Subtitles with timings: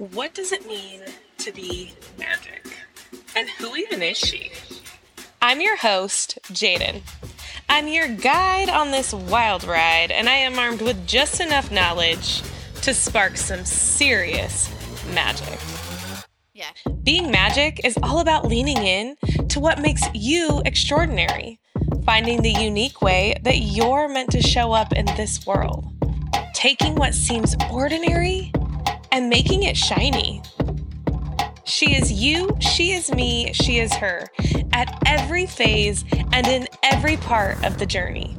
[0.00, 1.02] What does it mean
[1.36, 2.74] to be magic?
[3.36, 4.50] And who even is she?
[5.42, 7.02] I'm your host, Jadyn.
[7.68, 12.40] I'm your guide on this wild ride, and I am armed with just enough knowledge
[12.80, 14.70] to spark some serious
[15.12, 15.58] magic.
[16.54, 16.70] Yeah.
[17.02, 19.16] Being magic is all about leaning in
[19.48, 21.60] to what makes you extraordinary,
[22.06, 25.84] finding the unique way that you're meant to show up in this world,
[26.54, 28.50] taking what seems ordinary
[29.12, 30.42] and making it shiny.
[31.64, 34.28] She is you, she is me, she is her,
[34.72, 38.36] at every phase and in every part of the journey.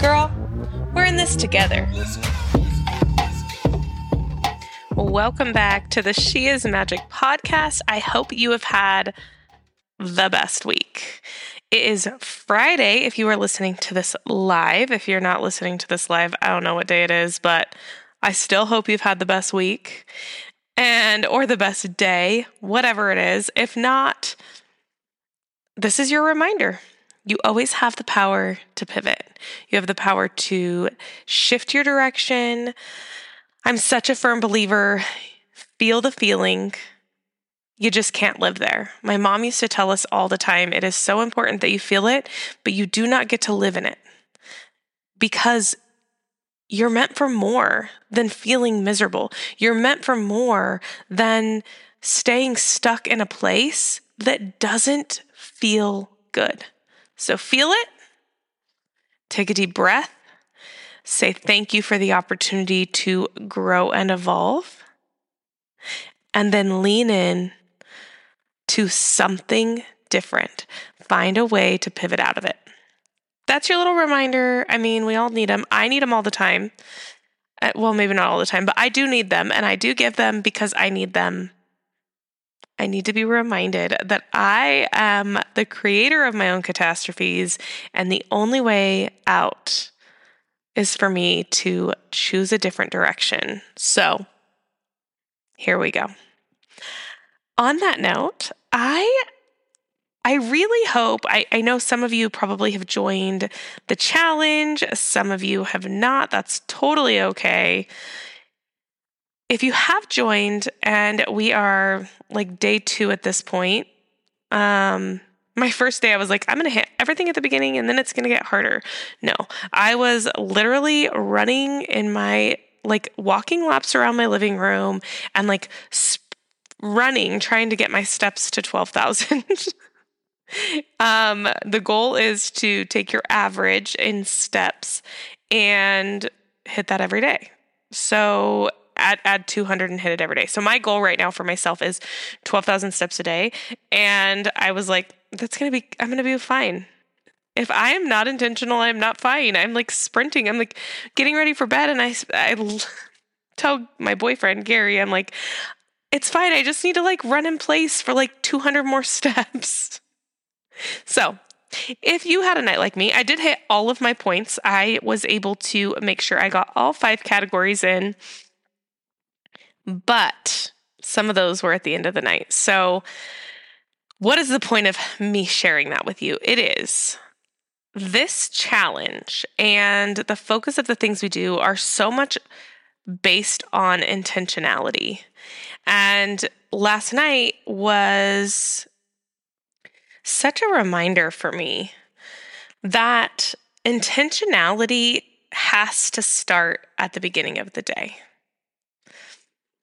[0.00, 0.30] Girl,
[0.94, 1.88] we're in this together.
[4.94, 7.80] Welcome back to the She is Magic podcast.
[7.88, 9.14] I hope you have had
[9.98, 11.22] the best week.
[11.70, 14.90] It is Friday if you are listening to this live.
[14.90, 17.74] If you're not listening to this live, I don't know what day it is, but
[18.22, 20.06] I still hope you've had the best week
[20.76, 23.50] and or the best day, whatever it is.
[23.56, 24.36] If not,
[25.76, 26.80] this is your reminder.
[27.24, 29.38] You always have the power to pivot.
[29.68, 30.90] You have the power to
[31.24, 32.74] shift your direction.
[33.64, 35.04] I'm such a firm believer.
[35.78, 36.72] Feel the feeling.
[37.76, 38.92] You just can't live there.
[39.02, 41.80] My mom used to tell us all the time it is so important that you
[41.80, 42.28] feel it,
[42.64, 43.98] but you do not get to live in it
[45.18, 45.74] because
[46.72, 49.30] you're meant for more than feeling miserable.
[49.58, 51.62] You're meant for more than
[52.00, 56.64] staying stuck in a place that doesn't feel good.
[57.14, 57.88] So feel it,
[59.28, 60.14] take a deep breath,
[61.04, 64.82] say thank you for the opportunity to grow and evolve,
[66.32, 67.52] and then lean in
[68.68, 70.64] to something different.
[71.02, 72.56] Find a way to pivot out of it
[73.46, 74.64] that's your little reminder.
[74.68, 75.64] I mean, we all need them.
[75.70, 76.72] I need them all the time.
[77.60, 79.94] Uh, well, maybe not all the time, but I do need them and I do
[79.94, 81.50] give them because I need them.
[82.78, 87.56] I need to be reminded that I am the creator of my own catastrophes,
[87.94, 89.92] and the only way out
[90.74, 93.62] is for me to choose a different direction.
[93.76, 94.26] So,
[95.56, 96.08] here we go.
[97.56, 99.24] On that note, I
[100.24, 103.48] I really hope, I, I know some of you probably have joined
[103.88, 106.30] the challenge, some of you have not.
[106.30, 107.88] That's totally okay.
[109.48, 113.88] If you have joined and we are like day two at this point,
[114.52, 115.20] um,
[115.56, 117.88] my first day, I was like, I'm going to hit everything at the beginning and
[117.88, 118.80] then it's going to get harder.
[119.22, 119.34] No,
[119.72, 125.00] I was literally running in my, like, walking laps around my living room
[125.34, 125.68] and like
[126.80, 129.44] running, trying to get my steps to 12,000.
[131.00, 135.02] um, the goal is to take your average in steps
[135.50, 136.28] and
[136.64, 137.50] hit that every day.
[137.90, 140.46] So add add 200 and hit it every day.
[140.46, 142.00] So my goal right now for myself is
[142.44, 143.52] 12,000 steps a day
[143.90, 146.86] and I was like that's going to be I'm going to be fine.
[147.54, 149.56] If I am not intentional, I'm not fine.
[149.56, 150.48] I'm like sprinting.
[150.48, 150.78] I'm like
[151.14, 152.78] getting ready for bed and I I
[153.56, 155.32] tell my boyfriend Gary I'm like
[156.10, 156.52] it's fine.
[156.52, 160.00] I just need to like run in place for like 200 more steps.
[161.04, 161.38] So,
[162.02, 164.58] if you had a night like me, I did hit all of my points.
[164.64, 168.14] I was able to make sure I got all five categories in,
[169.86, 172.52] but some of those were at the end of the night.
[172.52, 173.02] So,
[174.18, 176.38] what is the point of me sharing that with you?
[176.42, 177.18] It is
[177.94, 182.38] this challenge and the focus of the things we do are so much
[183.22, 185.20] based on intentionality.
[185.86, 188.86] And last night was
[190.22, 191.92] such a reminder for me
[192.82, 195.22] that intentionality
[195.52, 198.16] has to start at the beginning of the day.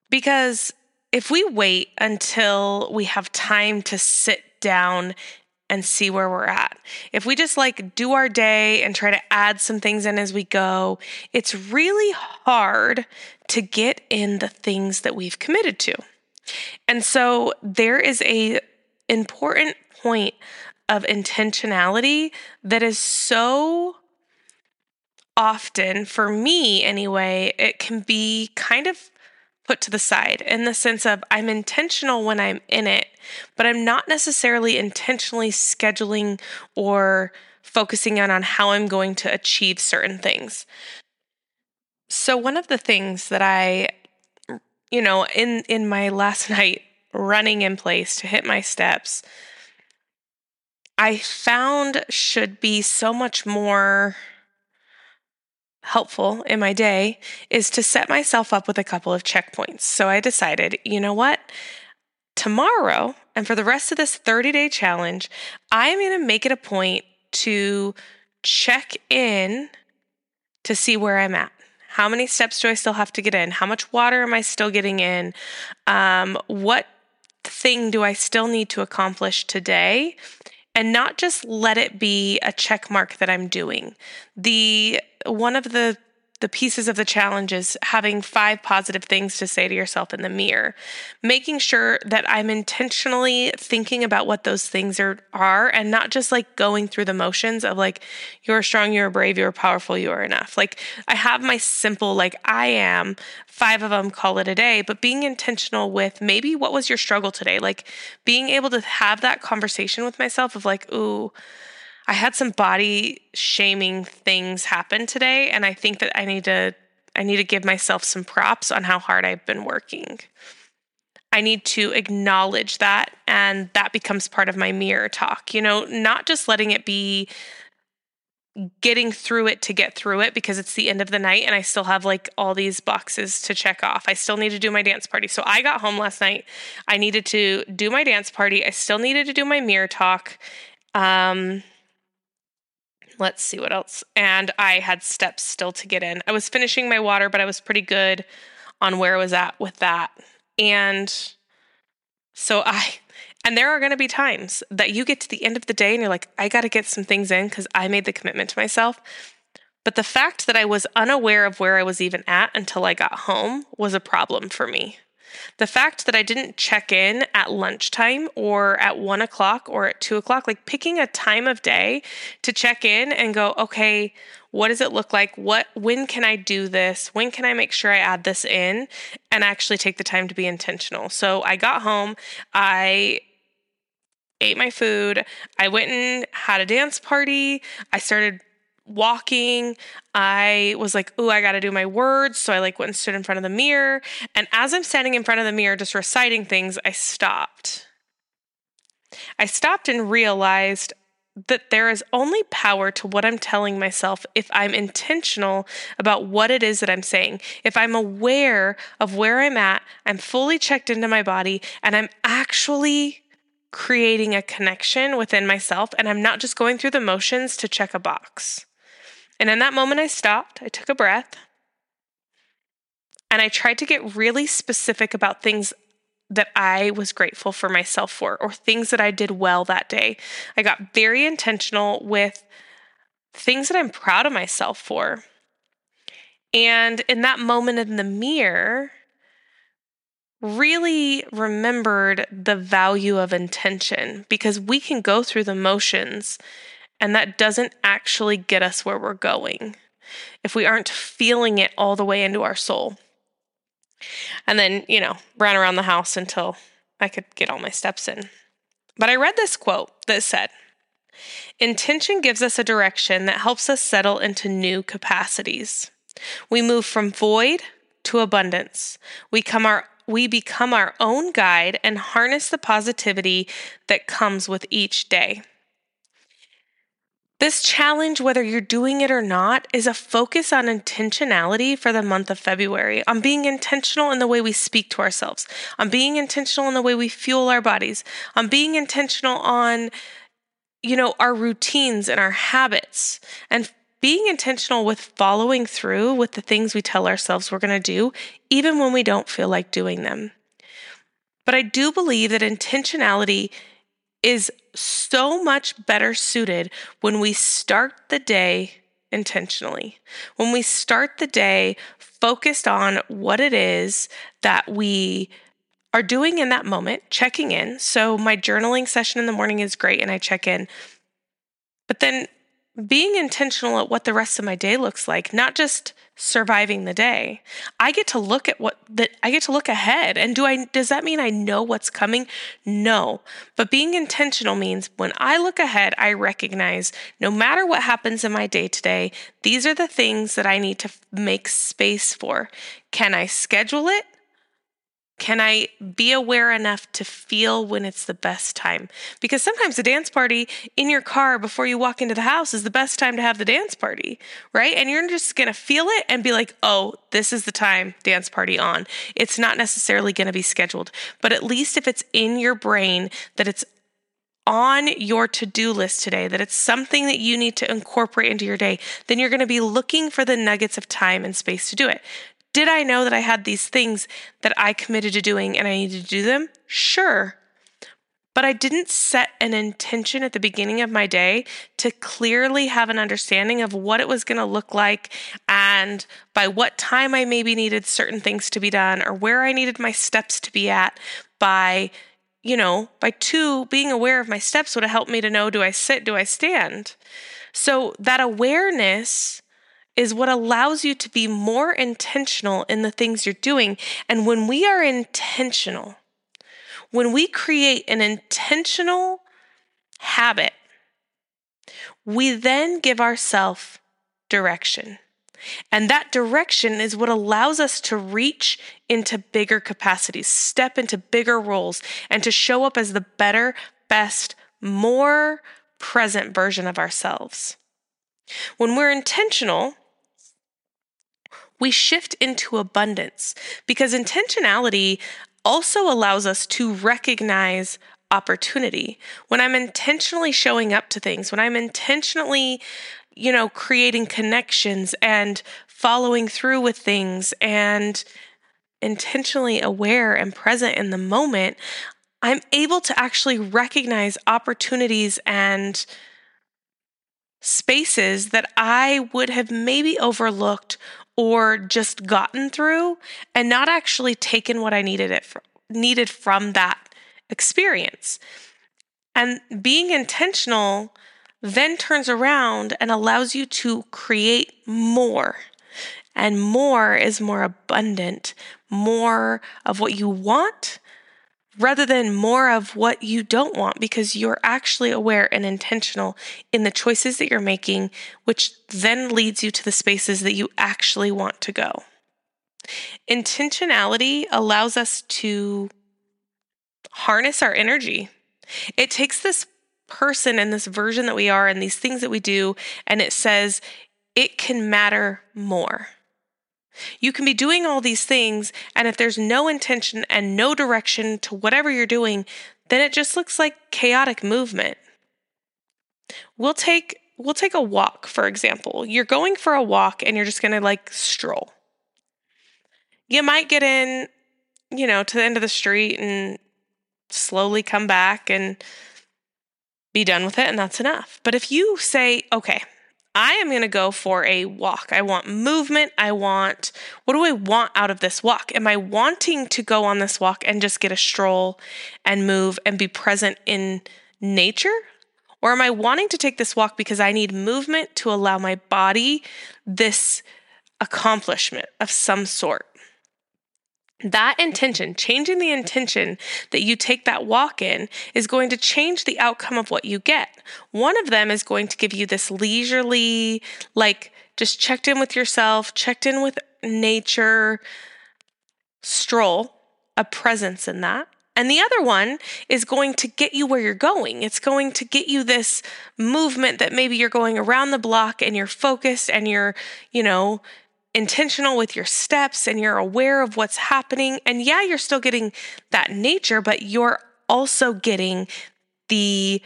[0.10, 0.74] Because
[1.12, 5.16] if we wait until we have time to sit down
[5.70, 6.78] and see where we're at.
[7.14, 10.34] If we just like do our day and try to add some things in as
[10.34, 10.98] we go,
[11.32, 12.12] it's really
[12.46, 13.06] hard
[13.50, 15.94] to get in the things that we've committed to.
[16.88, 18.59] And so there is a
[19.09, 20.35] important point
[20.88, 22.32] of intentionality
[22.64, 23.97] that is so
[25.35, 29.09] often, for me anyway, it can be kind of
[29.66, 33.06] put to the side in the sense of I'm intentional when I'm in it,
[33.56, 36.41] but I'm not necessarily intentionally scheduling
[36.76, 40.66] or focusing in on how I'm going to achieve certain things.
[42.09, 43.90] So one of the things that I
[44.91, 46.82] you know in in my last night
[47.14, 49.23] running in place to hit my steps
[51.00, 54.17] I found should be so much more
[55.82, 59.79] helpful in my day is to set myself up with a couple of checkpoints.
[59.82, 61.40] So I decided, you know what?
[62.35, 65.29] Tomorrow and for the rest of this 30 day challenge,
[65.72, 67.96] I'm going to make it a point to
[68.44, 69.70] check in
[70.66, 71.53] to see where I'm at.
[71.88, 73.52] How many steps do I still have to get in?
[73.52, 75.34] How much water am I still getting in?
[75.88, 76.88] Um, what
[77.49, 80.16] thing do I still need to accomplish today?
[80.75, 83.96] And not just let it be a check mark that I'm doing.
[84.37, 85.97] The one of the
[86.41, 90.22] the pieces of the challenge is having five positive things to say to yourself in
[90.22, 90.74] the mirror,
[91.22, 96.32] making sure that I'm intentionally thinking about what those things are, are and not just
[96.32, 98.02] like going through the motions of like,
[98.44, 100.58] you're strong, you're brave, you're powerful, you are enough.
[100.58, 104.82] Like, I have my simple, like, I am, five of them, call it a day,
[104.82, 107.59] but being intentional with maybe what was your struggle today?
[107.59, 107.85] Like,
[108.24, 111.34] being able to have that conversation with myself of like, ooh,
[112.09, 116.73] I had some body shaming things happen today and I think that I need to
[117.16, 120.20] I need to give myself some props on how hard I've been working.
[121.32, 125.53] I need to acknowledge that and that becomes part of my mirror talk.
[125.53, 127.29] You know, not just letting it be
[128.82, 131.53] getting through it to get through it because it's the end of the night and
[131.53, 134.06] I still have like all these boxes to check off.
[134.08, 135.28] I still need to do my dance party.
[135.28, 136.46] So I got home last night.
[136.88, 138.66] I needed to do my dance party.
[138.66, 140.40] I still needed to do my mirror talk.
[140.96, 141.61] Um
[143.20, 144.04] let's see what else.
[144.16, 146.22] And I had steps still to get in.
[146.26, 148.26] I was finishing my water, but I was pretty good
[148.82, 150.12] on where I was at with that.
[150.58, 151.14] And
[152.34, 152.96] so I,
[153.46, 155.74] and there are going to be times that you get to the end of the
[155.74, 158.14] day and you're like, I got to get some things in because I made the
[158.14, 159.02] commitment to myself.
[159.86, 162.94] But the fact that I was unaware of where I was even at until I
[162.94, 164.98] got home was a problem for me.
[165.58, 170.02] The fact that I didn't check in at lunchtime or at one o'clock or at
[170.02, 172.02] two o'clock, like picking a time of day
[172.41, 174.14] to check in and go, okay,
[174.52, 175.37] what does it look like?
[175.37, 177.09] What, when can I do this?
[177.14, 178.87] When can I make sure I add this in
[179.31, 181.09] and actually take the time to be intentional?
[181.09, 182.16] So I got home,
[182.53, 183.22] I
[184.41, 185.25] ate my food,
[185.59, 187.61] I went and had a dance party,
[187.93, 188.41] I started
[188.90, 189.78] walking.
[190.14, 192.96] I was like, "Ooh, I got to do my words." So I like went and
[192.96, 194.02] stood in front of the mirror,
[194.36, 197.88] and as I'm standing in front of the mirror just reciting things, I stopped.
[199.38, 200.94] I stopped and realized
[201.47, 206.52] that there is only power to what I'm telling myself if I'm intentional about what
[206.52, 207.40] it is that I'm saying.
[207.64, 212.09] If I'm aware of where I'm at, I'm fully checked into my body, and I'm
[212.24, 213.24] actually
[213.72, 217.94] creating a connection within myself, and I'm not just going through the motions to check
[217.94, 218.66] a box.
[219.40, 221.36] And in that moment, I stopped, I took a breath,
[223.32, 225.74] and I tried to get really specific about things
[226.30, 230.18] that I was grateful for myself for or things that I did well that day.
[230.56, 232.44] I got very intentional with
[233.34, 235.24] things that I'm proud of myself for.
[236.53, 238.92] And in that moment in the mirror,
[240.42, 246.38] really remembered the value of intention because we can go through the motions
[246.99, 249.75] and that doesn't actually get us where we're going
[250.43, 252.97] if we aren't feeling it all the way into our soul.
[254.47, 256.55] And then, you know, ran around the house until
[257.00, 258.29] I could get all my steps in.
[258.98, 260.50] But I read this quote that said,
[261.60, 265.91] Intention gives us a direction that helps us settle into new capacities.
[266.50, 267.62] We move from void
[268.03, 268.98] to abundance.
[269.31, 273.48] We come our we become our own guide and harness the positivity
[273.88, 275.44] that comes with each day.
[277.39, 282.03] This challenge, whether you're doing it or not, is a focus on intentionality for the
[282.03, 286.17] month of February, on being intentional in the way we speak to ourselves, on being
[286.17, 288.03] intentional in the way we fuel our bodies,
[288.36, 289.89] on being intentional on,
[290.84, 296.41] you know, our routines and our habits, and being intentional with following through with the
[296.41, 298.12] things we tell ourselves we're going to do,
[298.50, 300.31] even when we don't feel like doing them.
[301.46, 303.50] But I do believe that intentionality
[304.22, 306.72] is so much better suited
[307.02, 308.74] when we start the day
[309.12, 310.00] intentionally.
[310.36, 314.10] When we start the day focused on what it is
[314.42, 315.30] that we
[315.94, 317.80] are doing in that moment, checking in.
[317.80, 320.68] So, my journaling session in the morning is great and I check in.
[321.88, 322.28] But then
[322.88, 326.94] being intentional at what the rest of my day looks like, not just surviving the
[326.94, 327.42] day.
[327.80, 330.18] I get to look at what that I get to look ahead.
[330.18, 332.28] And do I does that mean I know what's coming?
[332.66, 333.22] No.
[333.56, 338.32] But being intentional means when I look ahead, I recognize no matter what happens in
[338.32, 339.12] my day today,
[339.44, 342.50] these are the things that I need to make space for.
[342.92, 344.06] Can I schedule it?
[345.20, 348.90] Can I be aware enough to feel when it's the best time?
[349.20, 352.64] Because sometimes a dance party in your car before you walk into the house is
[352.64, 354.18] the best time to have the dance party,
[354.54, 354.76] right?
[354.76, 357.94] And you're just going to feel it and be like, oh, this is the time,
[358.04, 358.88] dance party on.
[359.16, 363.10] It's not necessarily going to be scheduled, but at least if it's in your brain
[363.36, 363.66] that it's
[364.48, 368.46] on your to do list today, that it's something that you need to incorporate into
[368.46, 371.70] your day, then you're going to be looking for the nuggets of time and space
[371.70, 372.02] to do it.
[372.60, 374.06] Did I know that I had these things
[374.42, 376.50] that I committed to doing and I needed to do them?
[376.68, 377.36] Sure.
[378.36, 381.46] But I didn't set an intention at the beginning of my day
[381.78, 385.10] to clearly have an understanding of what it was going to look like
[385.48, 389.54] and by what time I maybe needed certain things to be done or where I
[389.54, 391.00] needed my steps to be at
[391.39, 391.92] by,
[392.44, 395.50] you know, by two, being aware of my steps would have helped me to know
[395.50, 396.98] do I sit, do I stand?
[397.54, 399.42] So that awareness
[400.00, 403.77] is what allows you to be more intentional in the things you're doing.
[404.08, 405.98] And when we are intentional,
[406.89, 409.20] when we create an intentional
[410.00, 410.53] habit,
[412.06, 413.79] we then give ourselves
[414.29, 415.00] direction.
[415.70, 421.41] And that direction is what allows us to reach into bigger capacities, step into bigger
[421.41, 423.53] roles, and to show up as the better,
[423.89, 425.41] best, more
[425.77, 427.58] present version of ourselves.
[428.56, 429.74] When we're intentional,
[431.60, 433.36] we shift into abundance
[433.66, 435.00] because intentionality
[435.46, 437.80] also allows us to recognize
[438.12, 439.00] opportunity.
[439.28, 442.62] When I'm intentionally showing up to things, when I'm intentionally,
[443.16, 448.04] you know, creating connections and following through with things and
[448.82, 451.58] intentionally aware and present in the moment,
[452.22, 455.86] I'm able to actually recognize opportunities and
[457.42, 460.78] spaces that I would have maybe overlooked
[461.20, 462.98] or just gotten through
[463.36, 465.26] and not actually taken what I needed it
[465.70, 466.80] needed from that
[467.30, 468.20] experience.
[469.14, 470.96] And being intentional
[471.42, 475.36] then turns around and allows you to create more.
[476.16, 478.34] And more is more abundant,
[478.70, 480.80] more of what you want
[481.58, 486.15] rather than more of what you don't want because you're actually aware and intentional
[486.51, 487.89] in the choices that you're making,
[488.25, 491.84] which then leads you to the spaces that you actually want to go.
[493.10, 495.70] Intentionality allows us to
[496.91, 498.10] harness our energy.
[498.77, 499.48] It takes this
[499.88, 503.12] person and this version that we are and these things that we do, and it
[503.12, 503.62] says
[504.15, 505.88] it can matter more.
[507.00, 511.20] You can be doing all these things, and if there's no intention and no direction
[511.20, 512.26] to whatever you're doing,
[512.70, 514.78] then it just looks like chaotic movement.
[516.38, 518.86] We'll take we'll take a walk for example.
[518.86, 521.52] You're going for a walk and you're just going to like stroll.
[523.08, 524.08] You might get in,
[524.72, 526.38] you know, to the end of the street and
[527.10, 528.56] slowly come back and
[529.94, 531.20] be done with it and that's enough.
[531.24, 532.62] But if you say, okay,
[533.16, 534.89] I am going to go for a walk.
[534.92, 535.92] I want movement.
[535.98, 536.72] I want,
[537.06, 538.51] what do I want out of this walk?
[538.54, 541.60] Am I wanting to go on this walk and just get a stroll
[542.06, 543.82] and move and be present in
[544.22, 544.75] nature?
[545.42, 548.56] Or am I wanting to take this walk because I need movement to allow my
[548.70, 549.24] body
[549.66, 550.22] this
[550.80, 552.66] accomplishment of some sort?
[554.03, 556.18] That intention, changing the intention
[556.51, 560.00] that you take that walk in, is going to change the outcome of what you
[560.00, 560.29] get.
[560.72, 563.41] One of them is going to give you this leisurely,
[563.75, 567.60] like just checked in with yourself, checked in with nature
[568.82, 569.53] stroll,
[569.98, 571.08] a presence in that.
[571.36, 572.18] And the other one
[572.50, 574.24] is going to get you where you're going.
[574.24, 575.62] It's going to get you this
[575.98, 579.56] movement that maybe you're going around the block and you're focused and you're,
[579.91, 580.41] you know,
[580.93, 584.19] intentional with your steps and you're aware of what's happening.
[584.25, 585.31] And yeah, you're still getting
[585.72, 588.27] that nature, but you're also getting
[588.88, 589.41] the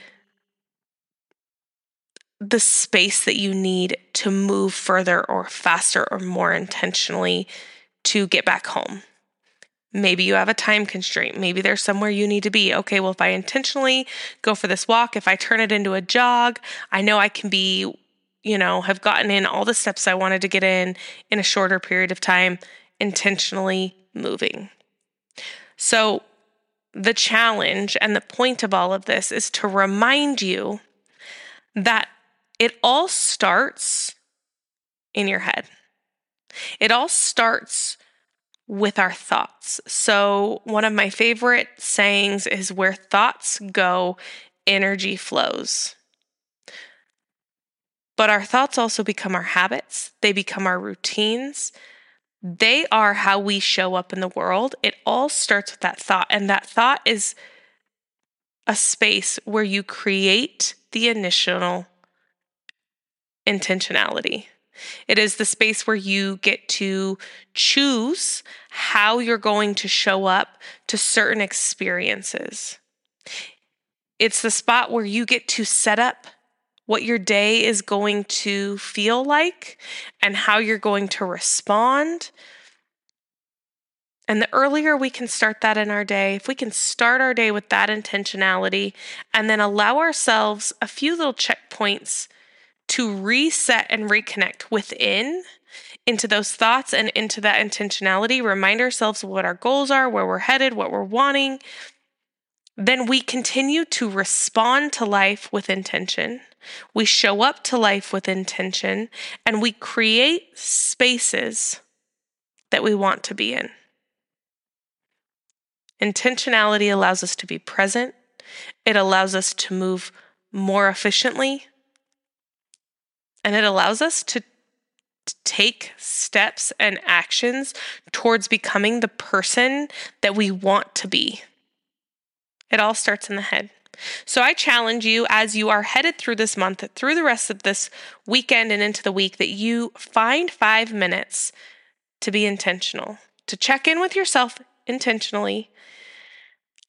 [2.39, 7.47] the space that you need to move further or faster or more intentionally
[8.03, 9.01] to get back home.
[9.93, 11.39] Maybe you have a time constraint.
[11.39, 12.73] Maybe there's somewhere you need to be.
[12.73, 14.07] Okay, well, if I intentionally
[14.41, 16.59] go for this walk, if I turn it into a jog,
[16.91, 17.93] I know I can be
[18.43, 20.95] you know, have gotten in all the steps I wanted to get in
[21.31, 22.59] in a shorter period of time,
[22.99, 24.69] intentionally moving.
[25.77, 26.23] So,
[26.93, 30.79] the challenge and the point of all of this is to remind you
[31.73, 32.07] that
[32.59, 34.13] it all starts
[35.13, 35.65] in your head.
[36.79, 37.97] It all starts
[38.67, 39.81] with our thoughts.
[39.87, 44.17] So, one of my favorite sayings is where thoughts go,
[44.67, 45.95] energy flows.
[48.15, 51.71] But our thoughts also become our habits, they become our routines,
[52.45, 54.75] They are how we show up in the world.
[54.83, 56.27] It all starts with that thought.
[56.29, 57.35] And that thought is
[58.67, 61.87] a space where you create the initial
[63.47, 64.47] intentionality.
[65.07, 67.17] It is the space where you get to
[67.53, 72.77] choose how you're going to show up to certain experiences.
[74.19, 76.27] It's the spot where you get to set up
[76.85, 79.77] what your day is going to feel like
[80.21, 82.31] and how you're going to respond.
[84.27, 87.33] And the earlier we can start that in our day, if we can start our
[87.33, 88.93] day with that intentionality
[89.33, 92.27] and then allow ourselves a few little checkpoints
[92.89, 95.43] to reset and reconnect within
[96.05, 100.39] into those thoughts and into that intentionality, remind ourselves what our goals are, where we're
[100.39, 101.59] headed, what we're wanting,
[102.75, 106.41] then we continue to respond to life with intention.
[106.93, 109.09] We show up to life with intention
[109.45, 111.81] and we create spaces
[112.71, 113.69] that we want to be in.
[116.01, 118.15] Intentionality allows us to be present,
[118.85, 120.11] it allows us to move
[120.51, 121.67] more efficiently,
[123.43, 124.41] and it allows us to,
[125.45, 127.73] take steps and actions
[128.11, 129.87] towards becoming the person
[130.21, 131.41] that we want to be.
[132.73, 133.69] It all starts in the head.
[134.25, 137.61] So I challenge you as you are headed through this month, through the rest of
[137.61, 137.91] this
[138.25, 141.51] weekend and into the week, that you find five minutes
[142.21, 145.69] to be intentional, to check in with yourself intentionally.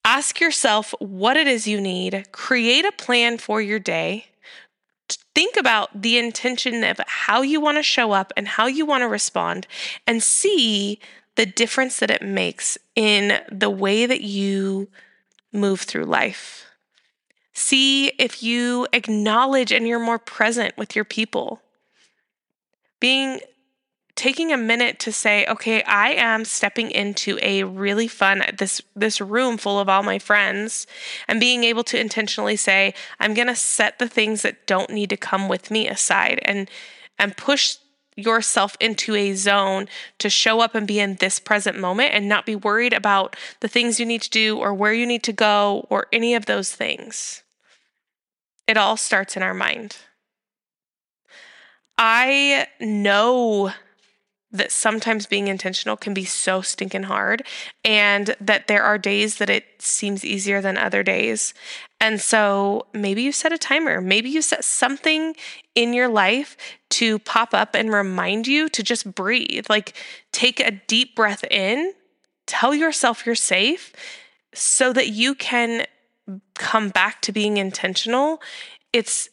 [0.07, 4.27] Ask yourself what it is you need, create a plan for your day,
[5.35, 9.03] think about the intention of how you want to show up and how you want
[9.03, 9.67] to respond
[10.07, 10.99] and see
[11.37, 14.89] the difference that it makes in the way that you
[15.55, 16.67] move through life.
[17.53, 21.63] See if you acknowledge and you're more present with your people.
[23.01, 23.41] Being
[24.17, 29.21] taking a minute to say, okay, I am stepping into a really fun this this
[29.21, 30.87] room full of all my friends
[31.27, 35.11] and being able to intentionally say, I'm going to set the things that don't need
[35.11, 36.71] to come with me aside and
[37.19, 37.77] and push
[38.17, 42.47] yourself into a zone to show up and be in this present moment and not
[42.47, 45.87] be worried about the things you need to do or where you need to go
[45.91, 47.43] or any of those things.
[48.67, 49.97] It all starts in our mind.
[51.99, 53.73] I know
[54.55, 57.43] that sometimes being intentional can be so stinking hard
[57.85, 61.53] and that there are days that it seems easier than other days.
[62.01, 65.35] And so maybe you set a timer, maybe you set something
[65.75, 66.57] in your life
[66.91, 69.67] to pop up and remind you to just breathe.
[69.69, 69.95] Like
[70.31, 71.93] take a deep breath in,
[72.47, 73.93] tell yourself you're safe
[74.55, 75.85] so that you can
[76.55, 78.41] come back to being intentional.
[78.93, 79.29] It's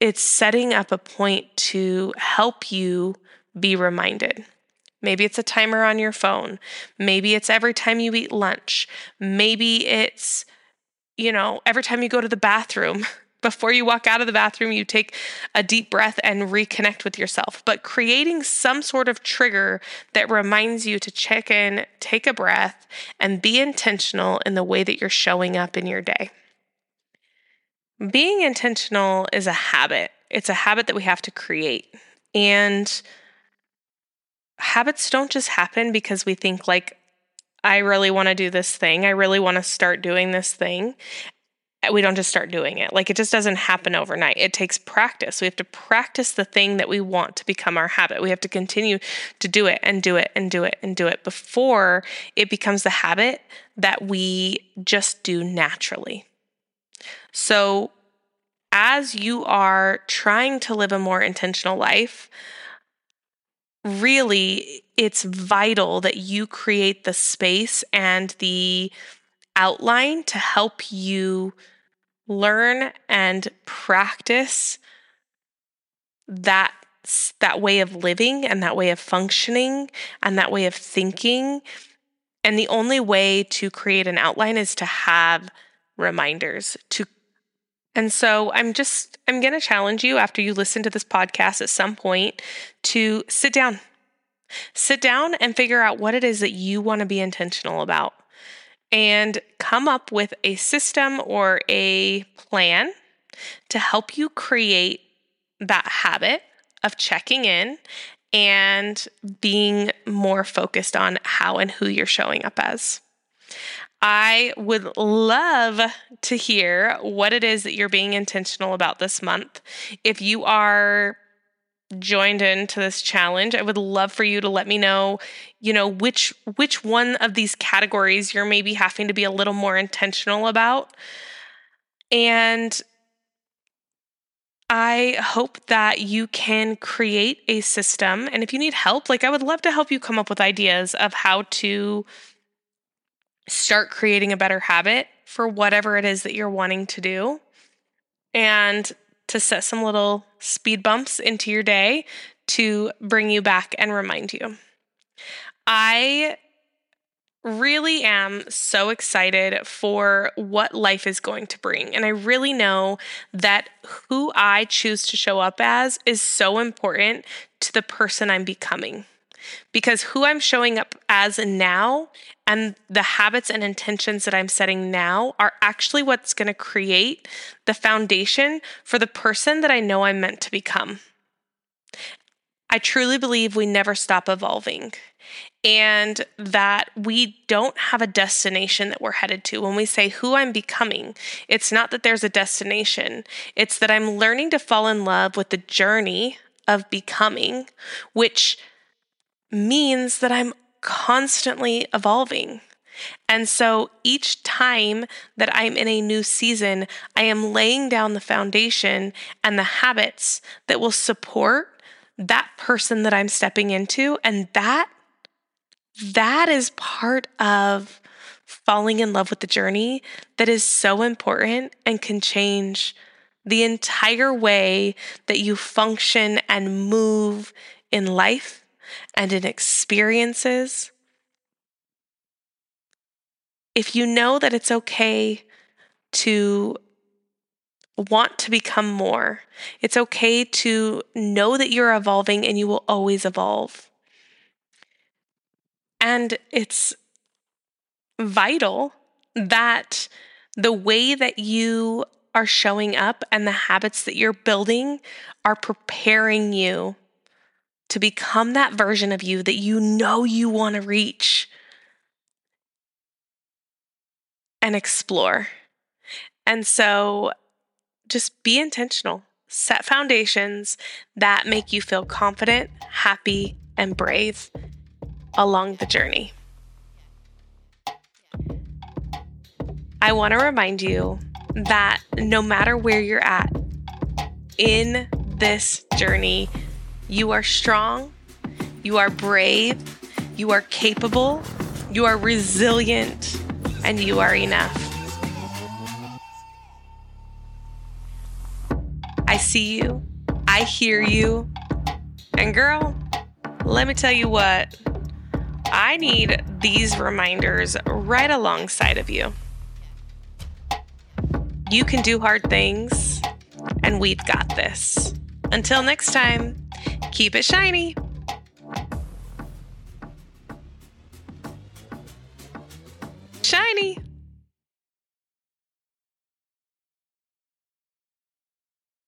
[0.00, 3.14] it's setting up a point to help you
[3.58, 4.44] be reminded.
[5.02, 6.60] Maybe it's a timer on your phone.
[6.98, 8.88] Maybe it's every time you eat lunch.
[9.18, 10.44] Maybe it's,
[11.16, 13.04] you know, every time you go to the bathroom.
[13.42, 15.16] Before you walk out of the bathroom, you take
[15.52, 17.60] a deep breath and reconnect with yourself.
[17.64, 19.80] But creating some sort of trigger
[20.12, 22.86] that reminds you to check in, take a breath,
[23.18, 26.30] and be intentional in the way that you're showing up in your day.
[28.12, 31.92] Being intentional is a habit, it's a habit that we have to create.
[32.36, 33.02] And
[34.62, 36.96] habits don't just happen because we think like
[37.64, 39.04] I really want to do this thing.
[39.04, 40.94] I really want to start doing this thing.
[41.82, 42.92] Uh, we don't just start doing it.
[42.92, 44.36] Like it just doesn't happen overnight.
[44.36, 45.40] It takes practice.
[45.40, 48.22] We have to practice the thing that we want to become our habit.
[48.22, 48.98] We have to continue
[49.40, 52.04] to do it and do it and do it and do it before
[52.36, 53.40] it becomes the habit
[53.76, 56.26] that we just do naturally.
[57.32, 57.90] So,
[58.74, 62.30] as you are trying to live a more intentional life,
[63.84, 68.92] really it's vital that you create the space and the
[69.56, 71.52] outline to help you
[72.28, 74.78] learn and practice
[76.28, 76.72] that
[77.40, 79.90] that way of living and that way of functioning
[80.22, 81.60] and that way of thinking.
[82.44, 85.48] And the only way to create an outline is to have
[85.96, 87.06] reminders to
[87.94, 91.60] and so I'm just, I'm going to challenge you after you listen to this podcast
[91.60, 92.40] at some point
[92.84, 93.80] to sit down.
[94.74, 98.14] Sit down and figure out what it is that you want to be intentional about
[98.90, 102.92] and come up with a system or a plan
[103.70, 105.00] to help you create
[105.60, 106.42] that habit
[106.82, 107.78] of checking in
[108.32, 109.08] and
[109.40, 113.00] being more focused on how and who you're showing up as.
[114.02, 115.80] I would love
[116.22, 119.60] to hear what it is that you're being intentional about this month.
[120.02, 121.16] If you are
[121.98, 123.54] joined into this challenge.
[123.54, 125.18] I would love for you to let me know,
[125.60, 129.52] you know, which which one of these categories you're maybe having to be a little
[129.52, 130.94] more intentional about.
[132.10, 132.80] And
[134.70, 138.28] I hope that you can create a system.
[138.32, 140.40] And if you need help, like I would love to help you come up with
[140.40, 142.06] ideas of how to
[143.48, 147.40] start creating a better habit for whatever it is that you're wanting to do.
[148.34, 148.90] And
[149.28, 152.04] to set some little speed bumps into your day
[152.48, 154.56] to bring you back and remind you.
[155.66, 156.36] I
[157.44, 161.94] really am so excited for what life is going to bring.
[161.94, 162.98] And I really know
[163.32, 163.68] that
[164.08, 167.24] who I choose to show up as is so important
[167.60, 169.06] to the person I'm becoming.
[169.72, 172.08] Because who I'm showing up as now
[172.46, 177.28] and the habits and intentions that I'm setting now are actually what's going to create
[177.66, 181.00] the foundation for the person that I know I'm meant to become.
[182.70, 184.94] I truly believe we never stop evolving
[185.64, 189.60] and that we don't have a destination that we're headed to.
[189.60, 191.14] When we say who I'm becoming,
[191.48, 193.24] it's not that there's a destination,
[193.54, 197.66] it's that I'm learning to fall in love with the journey of becoming,
[198.12, 198.58] which
[199.52, 202.60] means that I'm constantly evolving.
[203.28, 206.86] And so each time that I'm in a new season,
[207.16, 209.12] I am laying down the foundation
[209.42, 211.82] and the habits that will support
[212.18, 214.18] that person that I'm stepping into.
[214.22, 214.90] And that,
[216.12, 218.00] that is part of
[218.44, 220.02] falling in love with the journey
[220.36, 222.94] that is so important and can change
[223.44, 224.94] the entire way
[225.26, 227.52] that you function and move
[227.90, 228.61] in life
[229.14, 230.90] and in experiences.
[233.74, 235.44] If you know that it's okay
[236.12, 236.76] to
[237.96, 239.40] want to become more,
[239.80, 243.90] it's okay to know that you're evolving and you will always evolve.
[246.00, 246.94] And it's
[248.20, 248.92] vital
[249.34, 250.08] that
[250.56, 255.00] the way that you are showing up and the habits that you're building
[255.44, 256.96] are preparing you
[257.92, 261.46] to become that version of you that you know you want to reach
[264.62, 265.48] and explore.
[266.46, 267.32] And so
[268.08, 270.78] just be intentional, set foundations
[271.14, 274.50] that make you feel confident, happy, and brave
[275.36, 276.32] along the journey.
[280.00, 281.18] I want to remind you
[281.54, 283.54] that no matter where you're at
[284.56, 286.48] in this journey,
[287.12, 288.10] you are strong,
[288.82, 289.76] you are brave,
[290.38, 291.42] you are capable,
[291.90, 293.38] you are resilient,
[293.84, 294.74] and you are enough.
[299.28, 300.02] I see you,
[300.48, 301.52] I hear you,
[302.38, 302.96] and girl,
[303.66, 304.74] let me tell you what,
[305.66, 309.34] I need these reminders right alongside of you.
[311.70, 313.20] You can do hard things,
[313.82, 315.12] and we've got this.
[315.50, 316.61] Until next time.
[317.12, 317.94] Keep it shiny.
[323.42, 323.98] Shiny.